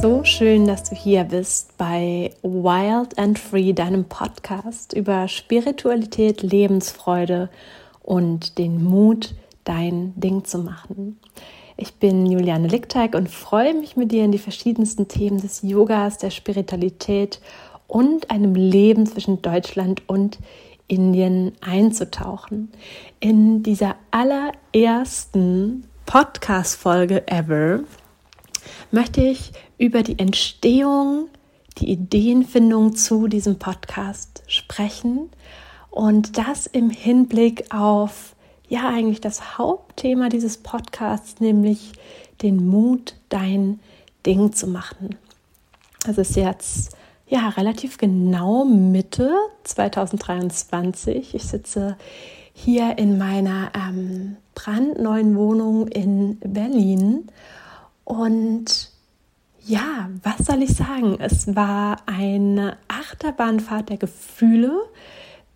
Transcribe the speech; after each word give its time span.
So 0.00 0.24
schön, 0.24 0.66
dass 0.66 0.84
du 0.84 0.96
hier 0.96 1.24
bist 1.24 1.76
bei 1.76 2.30
Wild 2.42 3.18
and 3.18 3.38
Free, 3.38 3.74
deinem 3.74 4.06
Podcast 4.06 4.94
über 4.94 5.28
Spiritualität, 5.28 6.42
Lebensfreude 6.42 7.50
und 8.02 8.56
den 8.56 8.82
Mut, 8.82 9.34
dein 9.64 10.18
Ding 10.18 10.44
zu 10.44 10.56
machen. 10.56 11.20
Ich 11.76 11.96
bin 11.96 12.24
Juliane 12.24 12.68
Lickteig 12.68 13.14
und 13.14 13.28
freue 13.28 13.74
mich 13.74 13.94
mit 13.94 14.10
dir 14.10 14.24
in 14.24 14.32
die 14.32 14.38
verschiedensten 14.38 15.06
Themen 15.06 15.38
des 15.38 15.60
Yogas, 15.60 16.16
der 16.16 16.30
Spiritualität 16.30 17.38
und 17.86 18.30
einem 18.30 18.54
Leben 18.54 19.04
zwischen 19.04 19.42
Deutschland 19.42 20.08
und 20.08 20.38
Indien 20.88 21.52
einzutauchen. 21.60 22.72
In 23.20 23.62
dieser 23.62 23.96
allerersten 24.10 25.84
Podcast-Folge 26.06 27.28
ever 27.28 27.80
möchte 28.90 29.22
ich 29.22 29.52
über 29.78 30.02
die 30.02 30.18
Entstehung, 30.18 31.28
die 31.78 31.90
Ideenfindung 31.90 32.96
zu 32.96 33.26
diesem 33.26 33.58
Podcast 33.58 34.42
sprechen 34.46 35.30
und 35.90 36.38
das 36.38 36.66
im 36.66 36.90
Hinblick 36.90 37.72
auf 37.74 38.34
ja 38.68 38.88
eigentlich 38.88 39.20
das 39.20 39.58
Hauptthema 39.58 40.28
dieses 40.28 40.58
Podcasts, 40.58 41.40
nämlich 41.40 41.92
den 42.42 42.68
Mut, 42.68 43.16
dein 43.28 43.80
Ding 44.24 44.52
zu 44.52 44.66
machen. 44.66 45.16
Es 46.06 46.18
ist 46.18 46.36
jetzt 46.36 46.96
ja 47.26 47.48
relativ 47.48 47.98
genau 47.98 48.64
Mitte 48.64 49.32
2023. 49.64 51.34
Ich 51.34 51.44
sitze 51.44 51.96
hier 52.52 52.98
in 52.98 53.18
meiner 53.18 53.70
ähm, 53.74 54.36
brandneuen 54.54 55.36
Wohnung 55.36 55.88
in 55.88 56.38
Berlin 56.40 57.28
und 58.10 58.90
ja, 59.60 60.10
was 60.24 60.38
soll 60.44 60.64
ich 60.64 60.74
sagen? 60.74 61.20
Es 61.20 61.54
war 61.54 61.98
eine 62.06 62.76
Achterbahnfahrt 62.88 63.88
der 63.88 63.98
Gefühle, 63.98 64.72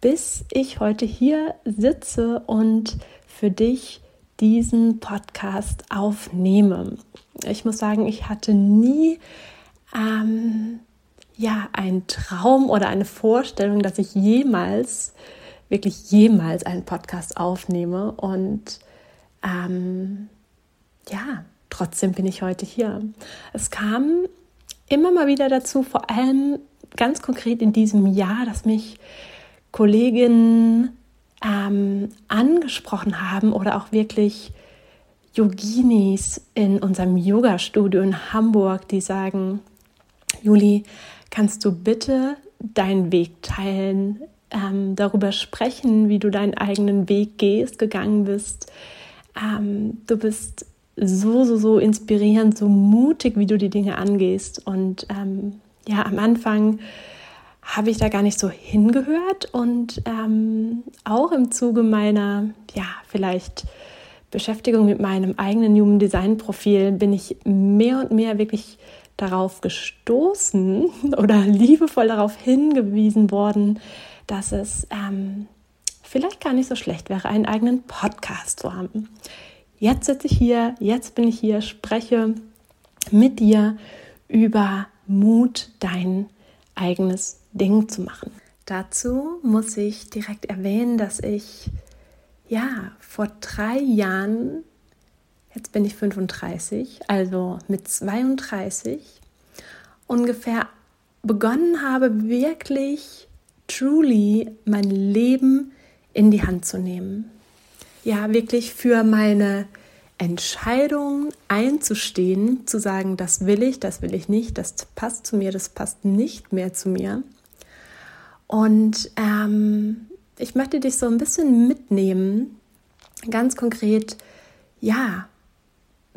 bis 0.00 0.44
ich 0.52 0.78
heute 0.78 1.04
hier 1.04 1.56
sitze 1.64 2.44
und 2.46 2.96
für 3.26 3.50
dich 3.50 4.02
diesen 4.38 5.00
Podcast 5.00 5.86
aufnehme. 5.90 6.96
Ich 7.44 7.64
muss 7.64 7.78
sagen, 7.78 8.06
ich 8.06 8.28
hatte 8.28 8.54
nie 8.54 9.18
ähm, 9.92 10.78
ja 11.36 11.68
einen 11.72 12.06
Traum 12.06 12.70
oder 12.70 12.86
eine 12.86 13.04
Vorstellung, 13.04 13.82
dass 13.82 13.98
ich 13.98 14.14
jemals, 14.14 15.12
wirklich 15.68 16.12
jemals 16.12 16.64
einen 16.64 16.84
Podcast 16.84 17.36
aufnehme. 17.36 18.12
Und 18.12 18.78
ähm, 19.42 20.28
ja, 21.08 21.44
trotzdem 21.70 22.12
bin 22.12 22.26
ich 22.26 22.42
heute 22.42 22.66
hier. 22.66 23.02
Es 23.52 23.70
kam 23.70 24.26
immer 24.88 25.10
mal 25.12 25.26
wieder 25.26 25.48
dazu, 25.48 25.82
vor 25.82 26.10
allem 26.10 26.58
ganz 26.96 27.22
konkret 27.22 27.62
in 27.62 27.72
diesem 27.72 28.06
Jahr, 28.06 28.44
dass 28.46 28.64
mich 28.64 28.98
Kolleginnen 29.72 30.96
ähm, 31.44 32.10
angesprochen 32.28 33.20
haben 33.30 33.52
oder 33.52 33.76
auch 33.76 33.92
wirklich 33.92 34.52
Yoginis 35.34 36.40
in 36.54 36.78
unserem 36.78 37.16
Yoga-Studio 37.16 38.00
in 38.02 38.32
Hamburg, 38.32 38.88
die 38.88 39.00
sagen, 39.00 39.60
Juli, 40.42 40.84
kannst 41.30 41.64
du 41.64 41.72
bitte 41.72 42.36
deinen 42.60 43.10
Weg 43.10 43.42
teilen, 43.42 44.20
ähm, 44.50 44.94
darüber 44.94 45.32
sprechen, 45.32 46.08
wie 46.08 46.20
du 46.20 46.30
deinen 46.30 46.54
eigenen 46.54 47.08
Weg 47.08 47.38
gehst, 47.38 47.78
gegangen 47.78 48.24
bist. 48.24 48.70
Ähm, 49.36 50.02
du 50.06 50.16
bist 50.16 50.66
so, 50.96 51.44
so, 51.44 51.56
so 51.56 51.78
inspirierend, 51.78 52.56
so 52.56 52.68
mutig, 52.68 53.36
wie 53.36 53.46
du 53.46 53.58
die 53.58 53.70
Dinge 53.70 53.98
angehst. 53.98 54.66
Und 54.66 55.06
ähm, 55.10 55.60
ja, 55.86 56.04
am 56.06 56.18
Anfang 56.18 56.78
habe 57.62 57.90
ich 57.90 57.96
da 57.96 58.08
gar 58.08 58.22
nicht 58.22 58.38
so 58.38 58.50
hingehört 58.50 59.48
und 59.52 60.02
ähm, 60.04 60.84
auch 61.04 61.32
im 61.32 61.50
Zuge 61.50 61.82
meiner, 61.82 62.50
ja, 62.74 62.84
vielleicht 63.08 63.64
Beschäftigung 64.30 64.84
mit 64.84 65.00
meinem 65.00 65.34
eigenen 65.38 65.74
Human 65.80 65.98
Design 65.98 66.36
Profil 66.36 66.92
bin 66.92 67.12
ich 67.12 67.36
mehr 67.44 68.00
und 68.00 68.10
mehr 68.10 68.36
wirklich 68.36 68.78
darauf 69.16 69.60
gestoßen 69.60 70.90
oder 71.16 71.40
liebevoll 71.40 72.08
darauf 72.08 72.36
hingewiesen 72.36 73.30
worden, 73.30 73.80
dass 74.26 74.52
es 74.52 74.86
ähm, 74.90 75.46
vielleicht 76.02 76.40
gar 76.40 76.52
nicht 76.52 76.68
so 76.68 76.76
schlecht 76.76 77.08
wäre, 77.10 77.28
einen 77.28 77.46
eigenen 77.46 77.82
Podcast 77.84 78.60
zu 78.60 78.74
haben. 78.74 79.08
Jetzt 79.84 80.06
sitze 80.06 80.28
ich 80.28 80.38
hier, 80.38 80.74
jetzt 80.80 81.14
bin 81.14 81.28
ich 81.28 81.38
hier, 81.38 81.60
spreche 81.60 82.34
mit 83.10 83.38
dir 83.38 83.76
über 84.28 84.86
Mut, 85.06 85.72
dein 85.78 86.30
eigenes 86.74 87.40
Ding 87.52 87.86
zu 87.90 88.00
machen. 88.00 88.32
Dazu 88.64 89.40
muss 89.42 89.76
ich 89.76 90.08
direkt 90.08 90.46
erwähnen, 90.46 90.96
dass 90.96 91.20
ich 91.20 91.68
ja 92.48 92.92
vor 92.98 93.28
drei 93.42 93.76
Jahren, 93.78 94.64
jetzt 95.54 95.72
bin 95.72 95.84
ich 95.84 95.94
35, 95.94 97.00
also 97.08 97.58
mit 97.68 97.86
32 97.86 99.20
ungefähr 100.06 100.66
begonnen 101.22 101.82
habe, 101.82 102.22
wirklich 102.22 103.28
truly 103.66 104.50
mein 104.64 104.90
Leben 104.90 105.72
in 106.14 106.30
die 106.30 106.42
Hand 106.42 106.64
zu 106.64 106.78
nehmen. 106.78 107.33
Ja, 108.04 108.30
wirklich 108.34 108.74
für 108.74 109.02
meine 109.02 109.66
Entscheidung 110.18 111.30
einzustehen, 111.48 112.66
zu 112.66 112.78
sagen, 112.78 113.16
das 113.16 113.46
will 113.46 113.62
ich, 113.62 113.80
das 113.80 114.02
will 114.02 114.14
ich 114.14 114.28
nicht, 114.28 114.58
das 114.58 114.74
passt 114.94 115.26
zu 115.26 115.36
mir, 115.36 115.50
das 115.50 115.70
passt 115.70 116.04
nicht 116.04 116.52
mehr 116.52 116.74
zu 116.74 116.90
mir. 116.90 117.22
Und 118.46 119.10
ähm, 119.16 120.06
ich 120.36 120.54
möchte 120.54 120.80
dich 120.80 120.98
so 120.98 121.06
ein 121.06 121.16
bisschen 121.16 121.66
mitnehmen, 121.66 122.60
ganz 123.30 123.56
konkret, 123.56 124.18
ja, 124.82 125.26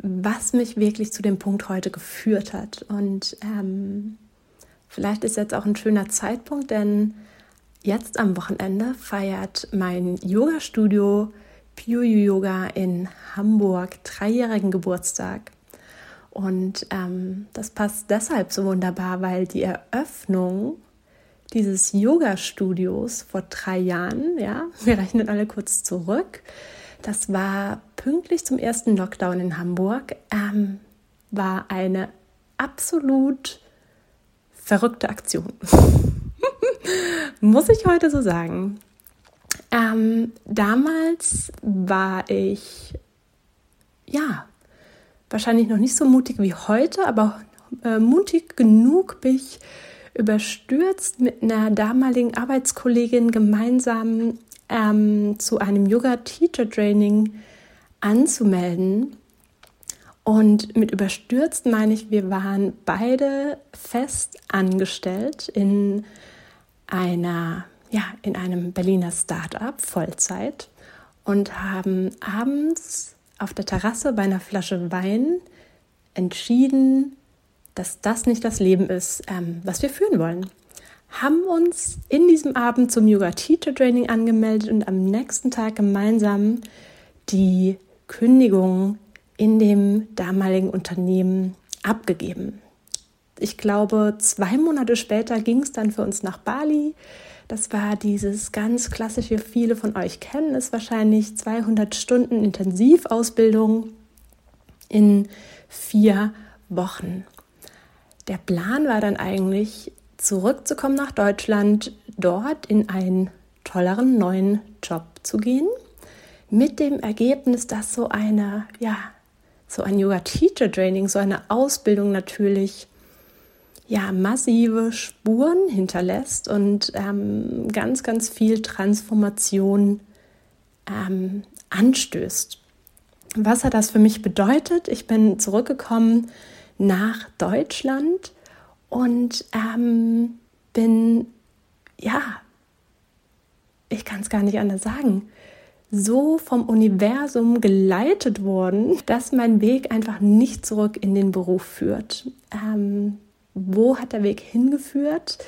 was 0.02 0.52
mich 0.52 0.76
wirklich 0.76 1.10
zu 1.10 1.22
dem 1.22 1.38
Punkt 1.38 1.70
heute 1.70 1.90
geführt 1.90 2.52
hat. 2.52 2.84
Und 2.90 3.34
ähm, 3.42 4.18
vielleicht 4.88 5.24
ist 5.24 5.38
jetzt 5.38 5.54
auch 5.54 5.64
ein 5.64 5.74
schöner 5.74 6.10
Zeitpunkt, 6.10 6.70
denn 6.70 7.14
jetzt 7.82 8.18
am 8.18 8.36
Wochenende 8.36 8.92
feiert 8.92 9.68
mein 9.72 10.16
Yoga-Studio 10.18 11.32
Pure 11.84 12.04
Yoga 12.04 12.66
in 12.66 13.08
Hamburg 13.36 14.02
dreijährigen 14.02 14.70
Geburtstag. 14.70 15.52
Und 16.30 16.86
ähm, 16.90 17.46
das 17.52 17.70
passt 17.70 18.10
deshalb 18.10 18.52
so 18.52 18.64
wunderbar, 18.64 19.22
weil 19.22 19.46
die 19.46 19.62
Eröffnung 19.62 20.76
dieses 21.52 21.92
Yoga-Studios 21.92 23.22
vor 23.22 23.42
drei 23.42 23.78
Jahren, 23.78 24.38
ja, 24.38 24.66
wir 24.84 24.98
rechnen 24.98 25.28
alle 25.28 25.46
kurz 25.46 25.84
zurück, 25.84 26.42
das 27.02 27.32
war 27.32 27.80
pünktlich 27.96 28.44
zum 28.44 28.58
ersten 28.58 28.96
Lockdown 28.96 29.38
in 29.38 29.58
Hamburg, 29.58 30.16
ähm, 30.32 30.80
war 31.30 31.66
eine 31.68 32.08
absolut 32.56 33.60
verrückte 34.52 35.08
Aktion. 35.08 35.52
Muss 37.40 37.68
ich 37.68 37.86
heute 37.86 38.10
so 38.10 38.20
sagen. 38.20 38.80
Ähm, 39.70 40.32
damals 40.46 41.52
war 41.62 42.28
ich, 42.30 42.94
ja, 44.06 44.46
wahrscheinlich 45.30 45.68
noch 45.68 45.76
nicht 45.76 45.94
so 45.94 46.04
mutig 46.04 46.38
wie 46.38 46.54
heute, 46.54 47.06
aber 47.06 47.40
äh, 47.84 47.98
mutig 47.98 48.56
genug, 48.56 49.18
mich 49.22 49.58
überstürzt 50.14 51.20
mit 51.20 51.42
einer 51.42 51.70
damaligen 51.70 52.36
Arbeitskollegin 52.36 53.30
gemeinsam 53.30 54.38
ähm, 54.68 55.38
zu 55.38 55.58
einem 55.58 55.86
Yoga-Teacher-Training 55.86 57.34
anzumelden. 58.00 59.16
Und 60.24 60.76
mit 60.76 60.90
überstürzt 60.90 61.66
meine 61.66 61.94
ich, 61.94 62.10
wir 62.10 62.30
waren 62.30 62.74
beide 62.84 63.58
fest 63.72 64.38
angestellt 64.48 65.48
in 65.48 66.04
einer 66.86 67.64
ja, 67.90 68.02
in 68.22 68.36
einem 68.36 68.72
Berliner 68.72 69.10
Start-up 69.10 69.80
Vollzeit 69.80 70.68
und 71.24 71.62
haben 71.62 72.10
abends 72.20 73.14
auf 73.38 73.54
der 73.54 73.64
Terrasse 73.64 74.12
bei 74.12 74.22
einer 74.22 74.40
Flasche 74.40 74.90
Wein 74.90 75.40
entschieden, 76.14 77.16
dass 77.74 78.00
das 78.00 78.26
nicht 78.26 78.44
das 78.44 78.60
Leben 78.60 78.88
ist, 78.88 79.22
ähm, 79.28 79.60
was 79.64 79.82
wir 79.82 79.90
führen 79.90 80.18
wollen. 80.18 80.50
Haben 81.10 81.42
uns 81.44 81.98
in 82.08 82.28
diesem 82.28 82.56
Abend 82.56 82.92
zum 82.92 83.06
Yoga 83.06 83.30
Teacher 83.30 83.74
Training 83.74 84.08
angemeldet 84.08 84.70
und 84.70 84.86
am 84.88 85.04
nächsten 85.04 85.50
Tag 85.50 85.76
gemeinsam 85.76 86.60
die 87.30 87.78
Kündigung 88.08 88.98
in 89.36 89.58
dem 89.58 90.14
damaligen 90.16 90.70
Unternehmen 90.70 91.54
abgegeben. 91.82 92.60
Ich 93.38 93.56
glaube, 93.56 94.16
zwei 94.18 94.58
Monate 94.58 94.96
später 94.96 95.40
ging 95.40 95.62
es 95.62 95.72
dann 95.72 95.92
für 95.92 96.02
uns 96.02 96.22
nach 96.22 96.38
Bali. 96.38 96.94
Das 97.48 97.72
war 97.72 97.96
dieses 97.96 98.52
ganz 98.52 98.90
klassische, 98.90 99.38
viele 99.38 99.74
von 99.74 99.96
euch 99.96 100.20
kennen 100.20 100.54
es 100.54 100.70
wahrscheinlich, 100.70 101.36
200 101.36 101.94
Stunden 101.94 102.44
Intensivausbildung 102.44 103.88
in 104.90 105.28
vier 105.68 106.32
Wochen. 106.68 107.24
der 108.28 108.36
Plan 108.36 108.86
war 108.86 109.00
dann 109.00 109.16
eigentlich, 109.16 109.90
zurückzukommen 110.18 110.94
nach 110.94 111.12
Deutschland, 111.12 111.92
dort 112.18 112.66
in 112.66 112.90
einen 112.90 113.30
tolleren 113.64 114.18
neuen 114.18 114.60
Job 114.82 115.04
zu 115.22 115.38
gehen, 115.38 115.66
mit 116.50 116.78
dem 116.78 117.00
Ergebnis, 117.00 117.66
dass 117.66 117.94
so 117.94 118.08
eine, 118.08 118.66
ja, 118.80 118.96
so 119.66 119.82
ein 119.82 119.98
Yoga 119.98 120.20
Teacher 120.20 120.70
Training, 120.70 121.08
so 121.08 121.18
eine 121.18 121.42
Ausbildung 121.48 122.12
natürlich 122.12 122.88
ja 123.88 124.12
massive 124.12 124.92
Spuren 124.92 125.68
hinterlässt 125.68 126.46
und 126.46 126.92
ähm, 126.94 127.68
ganz, 127.72 128.02
ganz 128.02 128.28
viel 128.28 128.60
Transformation 128.60 130.00
ähm, 130.86 131.42
anstößt. 131.70 132.60
Was 133.36 133.64
hat 133.64 133.74
das 133.74 133.90
für 133.90 133.98
mich 133.98 134.22
bedeutet? 134.22 134.88
Ich 134.88 135.06
bin 135.06 135.38
zurückgekommen 135.38 136.30
nach 136.76 137.28
Deutschland 137.38 138.32
und 138.90 139.44
ähm, 139.52 140.38
bin, 140.74 141.26
ja, 141.98 142.20
ich 143.88 144.04
kann 144.04 144.20
es 144.20 144.28
gar 144.28 144.42
nicht 144.42 144.58
anders 144.58 144.82
sagen, 144.82 145.28
so 145.90 146.36
vom 146.36 146.68
Universum 146.68 147.62
geleitet 147.62 148.44
worden, 148.44 148.98
dass 149.06 149.32
mein 149.32 149.62
Weg 149.62 149.90
einfach 149.90 150.20
nicht 150.20 150.66
zurück 150.66 150.98
in 151.02 151.14
den 151.14 151.32
Beruf 151.32 151.62
führt. 151.62 152.30
Ähm, 152.52 153.16
wo 153.66 153.98
hat 153.98 154.12
der 154.12 154.22
Weg 154.22 154.40
hingeführt? 154.40 155.38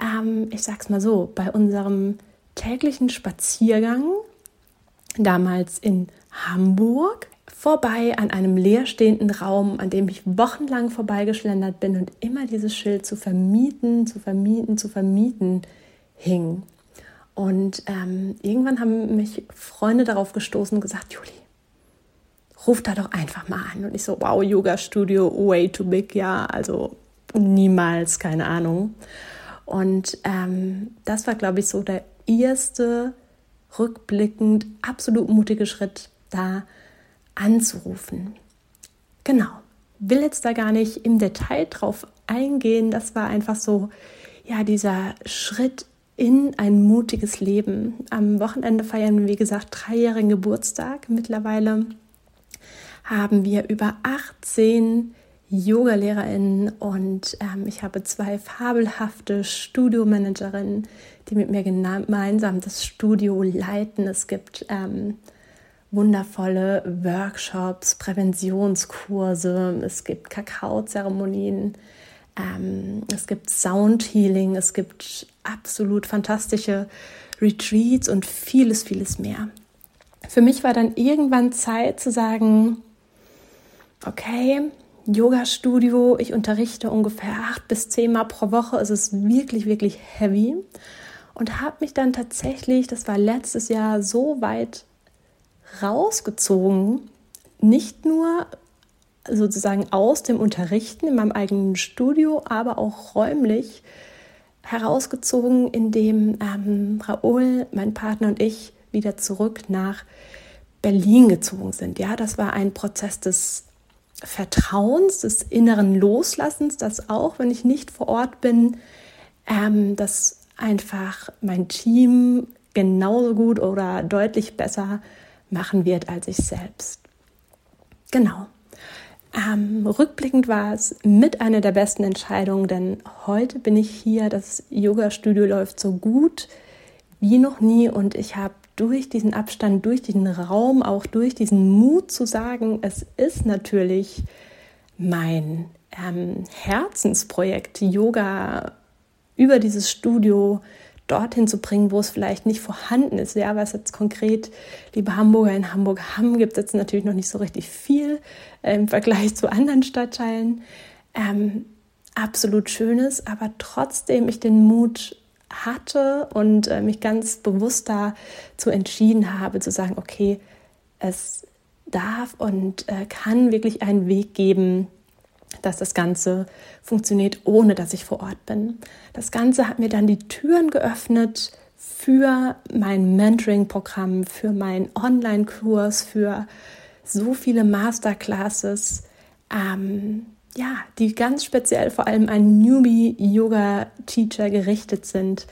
Ähm, 0.00 0.48
ich 0.50 0.62
sag's 0.62 0.88
mal 0.88 1.00
so, 1.00 1.30
bei 1.34 1.50
unserem 1.50 2.18
täglichen 2.54 3.08
Spaziergang, 3.08 4.04
damals 5.18 5.78
in 5.78 6.08
Hamburg, 6.30 7.28
vorbei 7.46 8.16
an 8.18 8.30
einem 8.30 8.56
leerstehenden 8.56 9.30
Raum, 9.30 9.80
an 9.80 9.90
dem 9.90 10.08
ich 10.08 10.22
wochenlang 10.24 10.90
vorbeigeschlendert 10.90 11.80
bin 11.80 11.96
und 11.96 12.12
immer 12.20 12.46
dieses 12.46 12.74
Schild 12.76 13.06
zu 13.06 13.16
vermieten, 13.16 14.06
zu 14.06 14.18
vermieten, 14.18 14.76
zu 14.76 14.88
vermieten 14.88 15.62
hing. 16.16 16.62
Und 17.34 17.82
ähm, 17.86 18.36
irgendwann 18.42 18.80
haben 18.80 19.16
mich 19.16 19.44
Freunde 19.54 20.04
darauf 20.04 20.32
gestoßen 20.32 20.76
und 20.76 20.82
gesagt, 20.82 21.12
Juli, 21.12 21.32
ruf 22.66 22.82
da 22.82 22.94
doch 22.94 23.12
einfach 23.12 23.48
mal 23.48 23.60
an. 23.74 23.84
Und 23.84 23.94
ich 23.94 24.04
so, 24.04 24.16
wow, 24.20 24.42
Yoga 24.42 24.76
Studio, 24.76 25.32
way 25.34 25.68
too 25.68 25.84
big, 25.84 26.14
ja, 26.14 26.46
also 26.46 26.96
niemals, 27.38 28.18
keine 28.18 28.46
Ahnung. 28.46 28.94
Und 29.64 30.18
ähm, 30.24 30.90
das 31.04 31.26
war, 31.26 31.34
glaube 31.34 31.60
ich, 31.60 31.68
so 31.68 31.82
der 31.82 32.04
erste 32.26 33.14
rückblickend 33.78 34.66
absolut 34.82 35.28
mutige 35.28 35.66
Schritt, 35.66 36.10
da 36.30 36.64
anzurufen. 37.34 38.34
Genau. 39.24 39.48
Will 39.98 40.20
jetzt 40.20 40.44
da 40.44 40.52
gar 40.52 40.72
nicht 40.72 40.98
im 40.98 41.18
Detail 41.18 41.66
drauf 41.70 42.06
eingehen. 42.26 42.90
Das 42.90 43.14
war 43.14 43.28
einfach 43.28 43.56
so, 43.56 43.90
ja, 44.44 44.64
dieser 44.64 45.14
Schritt 45.24 45.86
in 46.16 46.54
ein 46.58 46.84
mutiges 46.84 47.40
Leben. 47.40 47.94
Am 48.10 48.38
Wochenende 48.38 48.84
feiern 48.84 49.20
wir, 49.20 49.28
wie 49.28 49.36
gesagt, 49.36 49.68
dreijährigen 49.70 50.28
Geburtstag. 50.28 51.08
Mittlerweile 51.08 51.86
haben 53.04 53.44
wir 53.44 53.68
über 53.68 53.96
18 54.02 55.14
Yoga-LehrerInnen 55.50 56.70
und 56.78 57.36
ähm, 57.40 57.66
ich 57.66 57.82
habe 57.82 58.02
zwei 58.02 58.38
fabelhafte 58.38 59.44
Studiomanagerinnen, 59.44 60.88
die 61.28 61.34
mit 61.34 61.50
mir 61.50 61.62
gemeinsam 61.62 62.60
das 62.60 62.84
Studio 62.84 63.42
leiten. 63.42 64.08
Es 64.08 64.26
gibt 64.26 64.66
ähm, 64.68 65.18
wundervolle 65.90 66.82
Workshops, 67.02 67.94
Präventionskurse, 67.94 69.80
es 69.84 70.04
gibt 70.04 70.30
Kakaozeremonien, 70.30 71.74
ähm, 72.36 73.02
es 73.14 73.26
gibt 73.26 73.48
Soundhealing, 73.48 74.56
es 74.56 74.72
gibt 74.72 75.26
absolut 75.44 76.06
fantastische 76.06 76.88
Retreats 77.40 78.08
und 78.08 78.26
vieles, 78.26 78.82
vieles 78.82 79.18
mehr. 79.18 79.48
Für 80.28 80.40
mich 80.40 80.64
war 80.64 80.72
dann 80.72 80.96
irgendwann 80.96 81.52
Zeit 81.52 82.00
zu 82.00 82.10
sagen, 82.10 82.78
okay, 84.06 84.62
Yoga-Studio, 85.06 86.16
ich 86.18 86.32
unterrichte 86.32 86.90
ungefähr 86.90 87.34
acht 87.50 87.68
bis 87.68 87.88
zehn 87.88 88.12
Mal 88.12 88.24
pro 88.24 88.50
Woche, 88.50 88.78
es 88.78 88.90
ist 88.90 89.12
wirklich, 89.12 89.66
wirklich 89.66 89.98
heavy. 90.18 90.56
Und 91.34 91.60
habe 91.60 91.76
mich 91.80 91.94
dann 91.94 92.12
tatsächlich, 92.12 92.86
das 92.86 93.08
war 93.08 93.18
letztes 93.18 93.68
Jahr, 93.68 94.02
so 94.02 94.40
weit 94.40 94.84
rausgezogen, 95.82 97.10
nicht 97.60 98.04
nur 98.04 98.46
sozusagen 99.28 99.92
aus 99.92 100.22
dem 100.22 100.38
Unterrichten 100.38 101.08
in 101.08 101.16
meinem 101.16 101.32
eigenen 101.32 101.76
Studio, 101.76 102.42
aber 102.44 102.78
auch 102.78 103.14
räumlich 103.14 103.82
herausgezogen, 104.62 105.68
indem 105.68 106.38
ähm, 106.40 107.00
Raoul, 107.02 107.66
mein 107.72 107.94
Partner 107.94 108.28
und 108.28 108.40
ich 108.40 108.72
wieder 108.92 109.16
zurück 109.16 109.68
nach 109.68 110.04
Berlin 110.82 111.28
gezogen 111.28 111.72
sind. 111.72 111.98
Ja, 111.98 112.16
das 112.16 112.38
war 112.38 112.52
ein 112.52 112.72
Prozess 112.72 113.20
des 113.20 113.64
Vertrauens, 114.22 115.20
des 115.20 115.42
inneren 115.42 115.94
Loslassens, 115.94 116.76
dass 116.76 117.08
auch 117.10 117.38
wenn 117.38 117.50
ich 117.50 117.64
nicht 117.64 117.90
vor 117.90 118.08
Ort 118.08 118.40
bin, 118.40 118.76
ähm, 119.46 119.96
dass 119.96 120.40
einfach 120.56 121.30
mein 121.40 121.68
Team 121.68 122.48
genauso 122.74 123.34
gut 123.34 123.60
oder 123.60 124.02
deutlich 124.02 124.56
besser 124.56 125.00
machen 125.50 125.84
wird 125.84 126.08
als 126.08 126.28
ich 126.28 126.36
selbst. 126.36 127.00
Genau. 128.10 128.46
Ähm, 129.34 129.86
rückblickend 129.86 130.46
war 130.46 130.72
es 130.72 130.96
mit 131.02 131.40
einer 131.40 131.60
der 131.60 131.72
besten 131.72 132.04
Entscheidungen, 132.04 132.68
denn 132.68 133.02
heute 133.26 133.58
bin 133.58 133.76
ich 133.76 133.90
hier. 133.90 134.28
Das 134.28 134.62
Yoga-Studio 134.70 135.44
läuft 135.44 135.80
so 135.80 135.92
gut 135.92 136.48
wie 137.18 137.38
noch 137.38 137.60
nie 137.60 137.88
und 137.88 138.14
ich 138.14 138.36
habe 138.36 138.54
durch 138.76 139.08
diesen 139.08 139.34
Abstand, 139.34 139.86
durch 139.86 140.02
diesen 140.02 140.26
Raum, 140.26 140.82
auch 140.82 141.06
durch 141.06 141.34
diesen 141.34 141.70
Mut 141.70 142.10
zu 142.10 142.26
sagen, 142.26 142.80
es 142.82 143.06
ist 143.16 143.46
natürlich 143.46 144.22
mein 144.98 145.66
ähm, 145.96 146.44
Herzensprojekt, 146.50 147.80
Yoga 147.80 148.72
über 149.36 149.58
dieses 149.58 149.90
Studio 149.90 150.60
dorthin 151.06 151.46
zu 151.46 151.58
bringen, 151.58 151.90
wo 151.90 152.00
es 152.00 152.10
vielleicht 152.10 152.46
nicht 152.46 152.60
vorhanden 152.60 153.18
ist. 153.18 153.36
Ja, 153.36 153.56
was 153.56 153.72
jetzt 153.72 153.92
konkret, 153.92 154.50
liebe 154.94 155.16
Hamburger 155.16 155.52
in 155.52 155.72
Hamburg 155.72 156.16
haben, 156.16 156.38
gibt 156.38 156.52
es 156.52 156.58
jetzt 156.58 156.74
natürlich 156.74 157.04
noch 157.04 157.12
nicht 157.12 157.28
so 157.28 157.38
richtig 157.38 157.68
viel 157.68 158.20
äh, 158.62 158.74
im 158.74 158.88
Vergleich 158.88 159.34
zu 159.34 159.50
anderen 159.50 159.82
Stadtteilen. 159.82 160.62
Ähm, 161.14 161.66
absolut 162.14 162.70
Schönes, 162.70 163.26
aber 163.26 163.50
trotzdem 163.58 164.28
ich 164.28 164.40
den 164.40 164.64
Mut 164.64 165.16
hatte 165.54 166.28
und 166.34 166.68
äh, 166.68 166.80
mich 166.80 167.00
ganz 167.00 167.36
bewusst 167.36 167.88
dazu 167.88 168.70
entschieden 168.70 169.38
habe, 169.38 169.60
zu 169.60 169.70
sagen, 169.70 169.94
okay, 169.96 170.40
es 170.98 171.46
darf 171.86 172.34
und 172.38 172.88
äh, 172.88 173.06
kann 173.06 173.52
wirklich 173.52 173.82
einen 173.82 174.08
Weg 174.08 174.34
geben, 174.34 174.88
dass 175.62 175.76
das 175.76 175.94
Ganze 175.94 176.46
funktioniert, 176.82 177.40
ohne 177.44 177.74
dass 177.74 177.92
ich 177.92 178.04
vor 178.04 178.20
Ort 178.20 178.44
bin. 178.46 178.78
Das 179.12 179.30
Ganze 179.30 179.68
hat 179.68 179.78
mir 179.78 179.88
dann 179.88 180.06
die 180.06 180.18
Türen 180.18 180.70
geöffnet 180.70 181.52
für 181.76 182.56
mein 182.72 183.16
Mentoring-Programm, 183.16 184.24
für 184.24 184.52
meinen 184.52 184.90
Online-Kurs, 184.94 186.02
für 186.02 186.46
so 187.04 187.34
viele 187.34 187.64
Masterclasses, 187.64 189.04
ähm, 189.54 190.26
ja, 190.56 190.78
die 190.98 191.14
ganz 191.14 191.44
speziell 191.44 191.90
vor 191.90 192.06
allem 192.06 192.28
an 192.28 192.58
Newbie-Yoga-Teacher 192.58 194.50
gerichtet 194.50 195.06
sind, 195.06 195.46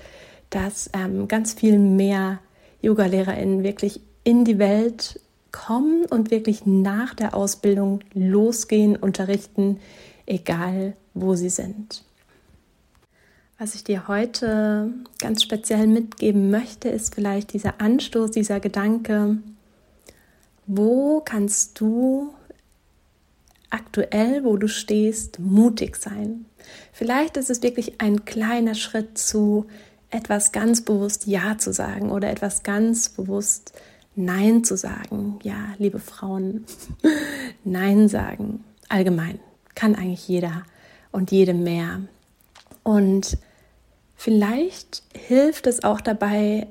dass 0.51 0.91
ähm, 0.93 1.29
ganz 1.29 1.55
viel 1.55 1.79
mehr 1.79 2.41
Yoga-LehrerInnen 2.83 3.63
wirklich 3.63 4.01
in 4.25 4.45
die 4.45 4.59
Welt 4.59 5.21
kommen 5.51 6.05
und 6.07 6.31
wirklich 6.31 6.67
nach 6.67 7.15
der 7.15 7.35
Ausbildung 7.35 8.01
losgehen, 8.15 8.97
unterrichten, 8.97 9.81
egal 10.27 10.95
wo 11.15 11.35
sie 11.35 11.51
sind. 11.51 12.05
Was 13.59 13.75
ich 13.75 13.85
dir 13.85 14.09
heute 14.09 14.93
ganz 15.19 15.43
speziell 15.43 15.87
mitgeben 15.87 16.51
möchte, 16.51 16.89
ist 16.89 17.15
vielleicht 17.15 17.53
dieser 17.53 17.81
Anstoß, 17.81 18.33
dieser 18.33 18.61
Gedanke, 18.61 19.39
wo 20.67 21.21
kannst 21.21 21.79
du 21.79 22.33
aktuell, 23.73 24.45
wo 24.45 24.57
du 24.57 24.69
stehst, 24.69 25.39
mutig 25.39 25.97
sein? 25.97 26.47
Vielleicht 26.93 27.37
ist 27.37 27.51
es 27.51 27.63
wirklich 27.63 28.01
ein 28.01 28.25
kleiner 28.25 28.75
Schritt 28.75 29.19
zu 29.19 29.67
etwas 30.11 30.53
ganz 30.53 30.83
bewusst 30.83 31.27
Ja 31.27 31.57
zu 31.59 31.73
sagen 31.73 32.11
oder 32.11 32.31
etwas 32.31 32.63
ganz 32.63 33.09
bewusst 33.09 33.73
Nein 34.15 34.63
zu 34.63 34.77
sagen. 34.77 35.39
Ja, 35.43 35.75
liebe 35.79 35.99
Frauen, 35.99 36.67
Nein 37.65 38.09
sagen. 38.09 38.63
Allgemein 38.89 39.41
kann 39.75 39.95
eigentlich 39.95 40.29
jeder 40.29 40.65
und 41.13 41.31
jede 41.31 41.55
mehr. 41.55 42.03
Und 42.83 43.39
vielleicht 44.15 45.03
hilft 45.15 45.67
es 45.67 45.83
auch 45.83 46.01
dabei, 46.01 46.67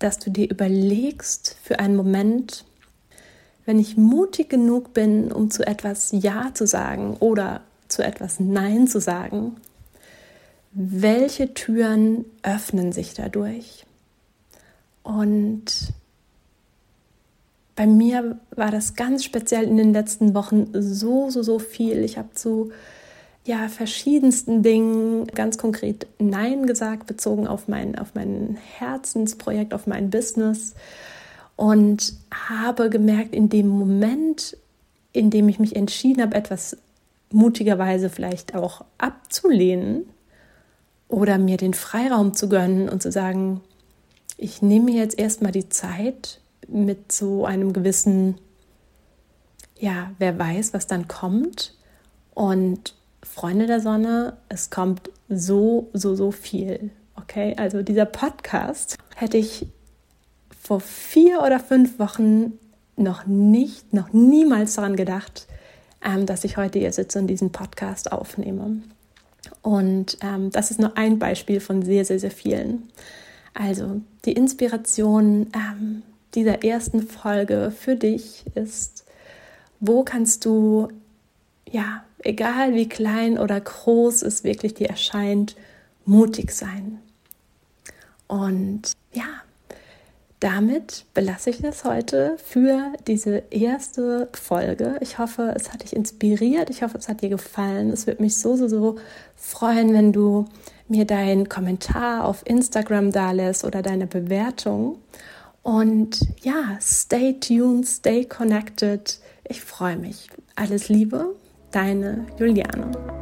dass 0.00 0.18
du 0.18 0.30
dir 0.30 0.50
überlegst 0.50 1.56
für 1.62 1.78
einen 1.78 1.96
Moment, 1.96 2.64
wenn 3.68 3.78
ich 3.78 3.98
mutig 3.98 4.48
genug 4.48 4.94
bin, 4.94 5.30
um 5.30 5.50
zu 5.50 5.66
etwas 5.66 6.08
Ja 6.12 6.52
zu 6.54 6.66
sagen 6.66 7.18
oder 7.20 7.60
zu 7.88 8.02
etwas 8.02 8.40
Nein 8.40 8.86
zu 8.88 8.98
sagen, 8.98 9.56
welche 10.72 11.52
Türen 11.52 12.24
öffnen 12.42 12.92
sich 12.92 13.12
dadurch? 13.12 13.84
Und 15.02 15.92
bei 17.76 17.86
mir 17.86 18.40
war 18.56 18.70
das 18.70 18.94
ganz 18.94 19.22
speziell 19.22 19.64
in 19.64 19.76
den 19.76 19.92
letzten 19.92 20.32
Wochen 20.32 20.68
so, 20.72 21.28
so, 21.28 21.42
so 21.42 21.58
viel. 21.58 22.04
Ich 22.04 22.16
habe 22.16 22.32
zu 22.32 22.70
ja, 23.44 23.68
verschiedensten 23.68 24.62
Dingen 24.62 25.26
ganz 25.26 25.58
konkret 25.58 26.06
Nein 26.18 26.66
gesagt, 26.66 27.06
bezogen 27.06 27.46
auf 27.46 27.68
mein, 27.68 27.98
auf 27.98 28.14
mein 28.14 28.56
Herzensprojekt, 28.78 29.74
auf 29.74 29.86
mein 29.86 30.08
Business. 30.08 30.74
Und 31.58 32.14
habe 32.30 32.88
gemerkt, 32.88 33.34
in 33.34 33.48
dem 33.48 33.66
Moment, 33.66 34.56
in 35.12 35.28
dem 35.30 35.48
ich 35.48 35.58
mich 35.58 35.74
entschieden 35.74 36.22
habe, 36.22 36.36
etwas 36.36 36.76
mutigerweise 37.32 38.10
vielleicht 38.10 38.54
auch 38.54 38.84
abzulehnen 38.96 40.08
oder 41.08 41.36
mir 41.36 41.56
den 41.56 41.74
Freiraum 41.74 42.32
zu 42.32 42.48
gönnen 42.48 42.88
und 42.88 43.02
zu 43.02 43.10
sagen, 43.10 43.60
ich 44.36 44.62
nehme 44.62 44.92
mir 44.92 45.02
jetzt 45.02 45.18
erstmal 45.18 45.50
die 45.50 45.68
Zeit 45.68 46.40
mit 46.68 47.10
so 47.10 47.44
einem 47.44 47.72
gewissen, 47.72 48.36
ja, 49.80 50.12
wer 50.18 50.38
weiß, 50.38 50.74
was 50.74 50.86
dann 50.86 51.08
kommt. 51.08 51.74
Und 52.34 52.94
Freunde 53.24 53.66
der 53.66 53.80
Sonne, 53.80 54.36
es 54.48 54.70
kommt 54.70 55.10
so, 55.28 55.90
so, 55.92 56.14
so 56.14 56.30
viel. 56.30 56.92
Okay, 57.16 57.56
also 57.58 57.82
dieser 57.82 58.04
Podcast 58.04 58.96
hätte 59.16 59.38
ich 59.38 59.66
vor 60.68 60.80
vier 60.80 61.42
oder 61.42 61.60
fünf 61.60 61.98
Wochen 61.98 62.52
noch 62.96 63.24
nicht, 63.24 63.94
noch 63.94 64.12
niemals 64.12 64.74
daran 64.74 64.96
gedacht, 64.96 65.46
ähm, 66.04 66.26
dass 66.26 66.44
ich 66.44 66.58
heute 66.58 66.78
hier 66.78 66.92
sitze 66.92 67.18
und 67.18 67.26
diesen 67.26 67.52
Podcast 67.52 68.12
aufnehme. 68.12 68.82
Und 69.62 70.18
ähm, 70.20 70.50
das 70.50 70.70
ist 70.70 70.78
nur 70.78 70.94
ein 70.98 71.18
Beispiel 71.18 71.60
von 71.60 71.80
sehr, 71.80 72.04
sehr, 72.04 72.20
sehr 72.20 72.30
vielen. 72.30 72.90
Also 73.54 74.02
die 74.26 74.34
Inspiration 74.34 75.46
ähm, 75.54 76.02
dieser 76.34 76.62
ersten 76.62 77.00
Folge 77.00 77.72
für 77.74 77.96
dich 77.96 78.44
ist, 78.54 79.06
wo 79.80 80.04
kannst 80.04 80.44
du, 80.44 80.88
ja, 81.70 82.04
egal 82.18 82.74
wie 82.74 82.90
klein 82.90 83.38
oder 83.38 83.58
groß 83.58 84.20
es 84.20 84.44
wirklich 84.44 84.74
dir 84.74 84.90
erscheint, 84.90 85.56
mutig 86.04 86.52
sein. 86.52 86.98
Und 88.26 88.92
ja, 89.14 89.24
damit 90.40 91.04
belasse 91.14 91.50
ich 91.50 91.64
es 91.64 91.84
heute 91.84 92.36
für 92.44 92.92
diese 93.06 93.42
erste 93.50 94.28
Folge. 94.32 94.96
Ich 95.00 95.18
hoffe, 95.18 95.52
es 95.56 95.72
hat 95.72 95.82
dich 95.82 95.96
inspiriert. 95.96 96.70
Ich 96.70 96.82
hoffe, 96.82 96.96
es 96.98 97.08
hat 97.08 97.22
dir 97.22 97.28
gefallen. 97.28 97.90
Es 97.90 98.06
würde 98.06 98.22
mich 98.22 98.38
so, 98.38 98.56
so, 98.56 98.68
so 98.68 98.96
freuen, 99.34 99.92
wenn 99.92 100.12
du 100.12 100.44
mir 100.86 101.06
deinen 101.06 101.48
Kommentar 101.48 102.24
auf 102.24 102.46
Instagram 102.46 103.10
da 103.10 103.32
lässt 103.32 103.64
oder 103.64 103.82
deine 103.82 104.06
Bewertung. 104.06 104.98
Und 105.62 106.20
ja, 106.40 106.78
stay 106.80 107.34
tuned, 107.40 107.86
stay 107.86 108.24
connected. 108.24 109.18
Ich 109.44 109.60
freue 109.60 109.96
mich. 109.96 110.28
Alles 110.54 110.88
Liebe, 110.88 111.34
deine 111.72 112.26
Juliane. 112.38 113.17